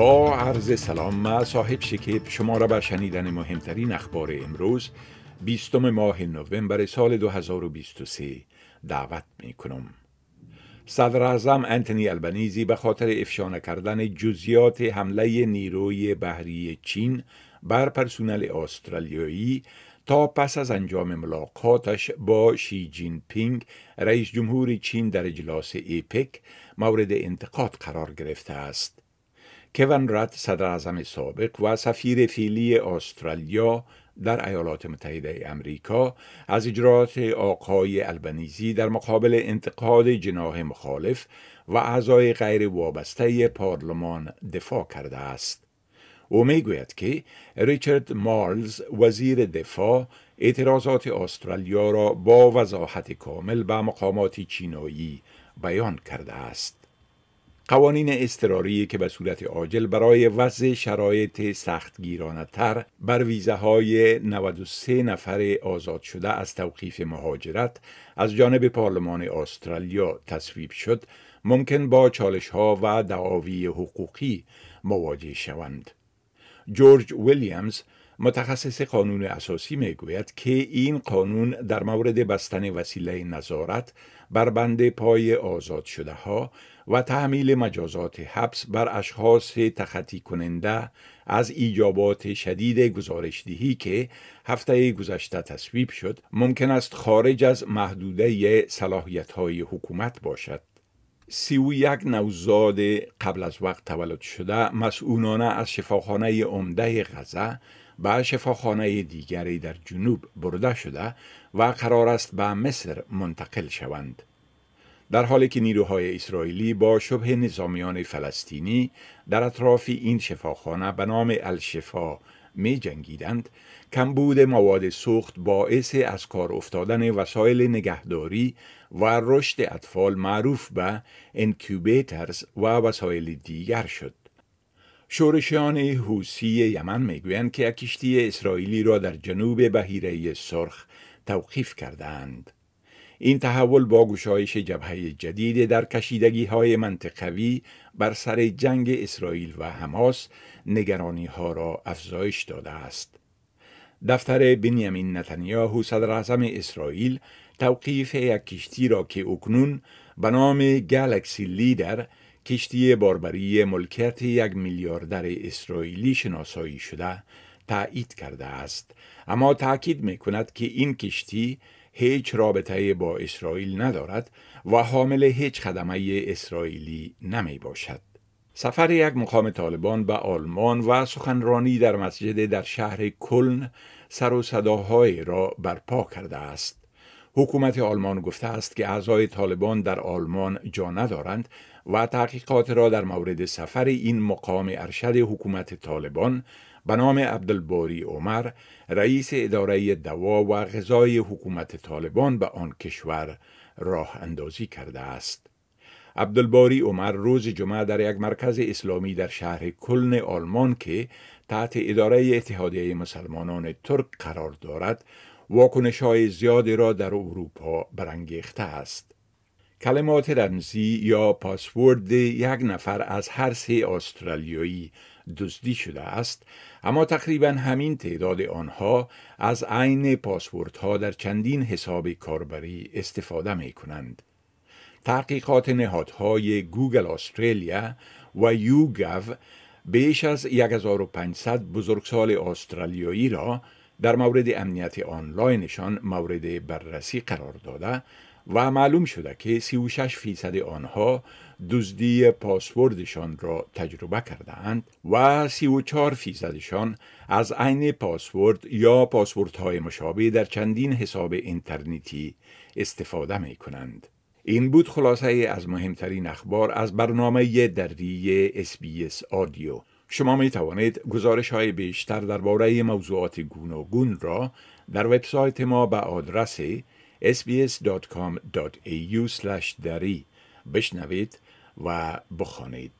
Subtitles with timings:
[0.00, 4.90] با عرض سلام ما صاحب شکیب شما را به شنیدن مهمترین اخبار امروز
[5.40, 8.36] بیستم ماه نوامبر سال 2023
[8.88, 9.90] دعوت می کنم.
[10.86, 17.22] صدر اعظم انتونی البنیزی به خاطر افشا کردن جزیات حمله نیروی بحری چین
[17.62, 19.62] بر پرسونل استرالیایی
[20.06, 23.64] تا پس از انجام ملاقاتش با شی جین پینگ
[23.98, 26.40] رئیس جمهور چین در اجلاس ایپک
[26.78, 28.99] مورد انتقاد قرار گرفته است.
[29.74, 33.84] کوان رات صدر سابق و سفیر فیلی استرالیا
[34.22, 36.14] در ایالات متحده امریکا
[36.48, 41.26] از اجرات آقای البنیزی در مقابل انتقاد جناح مخالف
[41.68, 45.64] و اعضای غیر وابسته پارلمان دفاع کرده است.
[46.28, 47.24] او می گوید که
[47.56, 50.06] ریچارد مارلز وزیر دفاع
[50.38, 55.22] اعتراضات استرالیا را با وضاحت کامل به مقامات چینایی
[55.62, 56.79] بیان کرده است.
[57.68, 65.02] قوانین اضطراری که به صورت عاجل برای وضع شرایط سختگیرانه تر بر ویزه های 93
[65.02, 67.80] نفر آزاد شده از توقیف مهاجرت
[68.16, 71.04] از جانب پارلمان استرالیا تصویب شد
[71.44, 74.44] ممکن با چالش ها و دعاوی حقوقی
[74.84, 75.90] مواجه شوند.
[76.72, 77.82] جورج ویلیامز
[78.22, 83.92] متخصص قانون اساسی می گوید که این قانون در مورد بستن وسیله نظارت
[84.30, 86.52] بر بند پای آزاد شده ها
[86.88, 90.90] و تحمیل مجازات حبس بر اشخاص تخطی کننده
[91.26, 94.08] از ایجابات شدید گزارشدهی که
[94.44, 100.69] هفته گذشته تصویب شد ممکن است خارج از محدوده صلاحیت های حکومت باشد.
[101.32, 102.80] سی و یک نوزاد
[103.20, 107.60] قبل از وقت تولد شده مسئولانه از شفاخانه عمده غزه
[107.98, 111.14] به شفاخانه دیگری در جنوب برده شده
[111.54, 114.22] و قرار است به مصر منتقل شوند.
[115.10, 118.90] در حالی که نیروهای اسرائیلی با شبه نظامیان فلسطینی
[119.28, 122.18] در اطراف این شفاخانه به نام الشفا
[122.54, 123.48] می جنگیدند
[123.92, 128.54] کمبود مواد سوخت باعث از کار افتادن وسایل نگهداری
[128.92, 131.02] و رشد اطفال معروف به
[131.34, 134.14] انکیوبیترز و وسایل دیگر شد
[135.08, 140.86] شورشیان حوسی یمن می‌گویند که کشتی اسرائیلی را در جنوب بهیره سرخ
[141.26, 142.50] توقیف کردند.
[143.22, 147.62] این تحول با گشایش جبهه جدید در کشیدگی های منطقوی
[147.94, 150.28] بر سر جنگ اسرائیل و حماس
[150.66, 153.14] نگرانی ها را افزایش داده است.
[154.08, 157.18] دفتر بنیامین نتانیاهو صدر اعظم اسرائیل
[157.58, 159.82] توقیف یک کشتی را که اکنون
[160.18, 162.06] به نام گالکسی لیدر
[162.46, 167.22] کشتی باربری ملکیت یک میلیاردر اسرائیلی شناسایی شده
[167.68, 168.94] تایید کرده است
[169.28, 171.58] اما تاکید می کند که این کشتی
[171.92, 174.30] هیچ رابطه با اسرائیل ندارد
[174.64, 178.00] و حامل هیچ خدمه اسرائیلی نمی باشد.
[178.54, 183.70] سفر یک مقام طالبان به آلمان و سخنرانی در مسجد در شهر کلن
[184.08, 186.79] سر و صداهای را برپا کرده است.
[187.34, 191.48] حکومت آلمان گفته است که اعضای طالبان در آلمان جا ندارند
[191.86, 196.44] و تحقیقات را در مورد سفر این مقام ارشد حکومت طالبان
[196.86, 198.50] به نام عبدالباری عمر
[198.88, 203.38] رئیس اداره دوا و غذای حکومت طالبان به آن کشور
[203.78, 205.46] راه اندازی کرده است.
[206.16, 211.08] عبدالباری عمر روز جمعه در یک مرکز اسلامی در شهر کلن آلمان که
[211.48, 215.04] تحت اداره اتحادیه مسلمانان ترک قرار دارد
[215.50, 219.12] واکنش های زیادی را در اروپا برانگیخته است.
[219.80, 224.92] کلمات رمزی یا پاسورد یک نفر از هر سه استرالیایی
[225.36, 226.42] دزدی شده است
[226.82, 229.08] اما تقریبا همین تعداد آنها
[229.38, 230.18] از عین
[230.82, 234.22] ها در چندین حساب کاربری استفاده می کنند.
[235.04, 237.96] تحقیقات نهادهای گوگل استرالیا
[238.34, 239.20] و یوگو
[239.84, 243.62] بیش از 1500 بزرگسال استرالیایی را
[244.02, 248.02] در مورد امنیت آنلاینشان مورد بررسی قرار داده
[248.46, 251.24] و معلوم شده که 36 فیصد آنها
[251.70, 256.96] دزدی پاسوردشان را تجربه کرده اند و 34 فیصدشان
[257.28, 262.34] از عین پاسورد یا پاسوردهای مشابه در چندین حساب اینترنتی
[262.76, 264.06] استفاده می کنند.
[264.44, 269.80] این بود خلاصه از مهمترین اخبار از برنامه دری اس آدیو.
[270.12, 274.52] شما می توانید گزارش های بیشتر درباره موضوعات گوناگون را
[274.92, 276.60] در وبسایت ما به آدرس
[277.22, 279.28] sbs.com.au
[279.82, 280.24] دری
[280.74, 281.38] بشنوید
[281.84, 282.92] و بخوانید.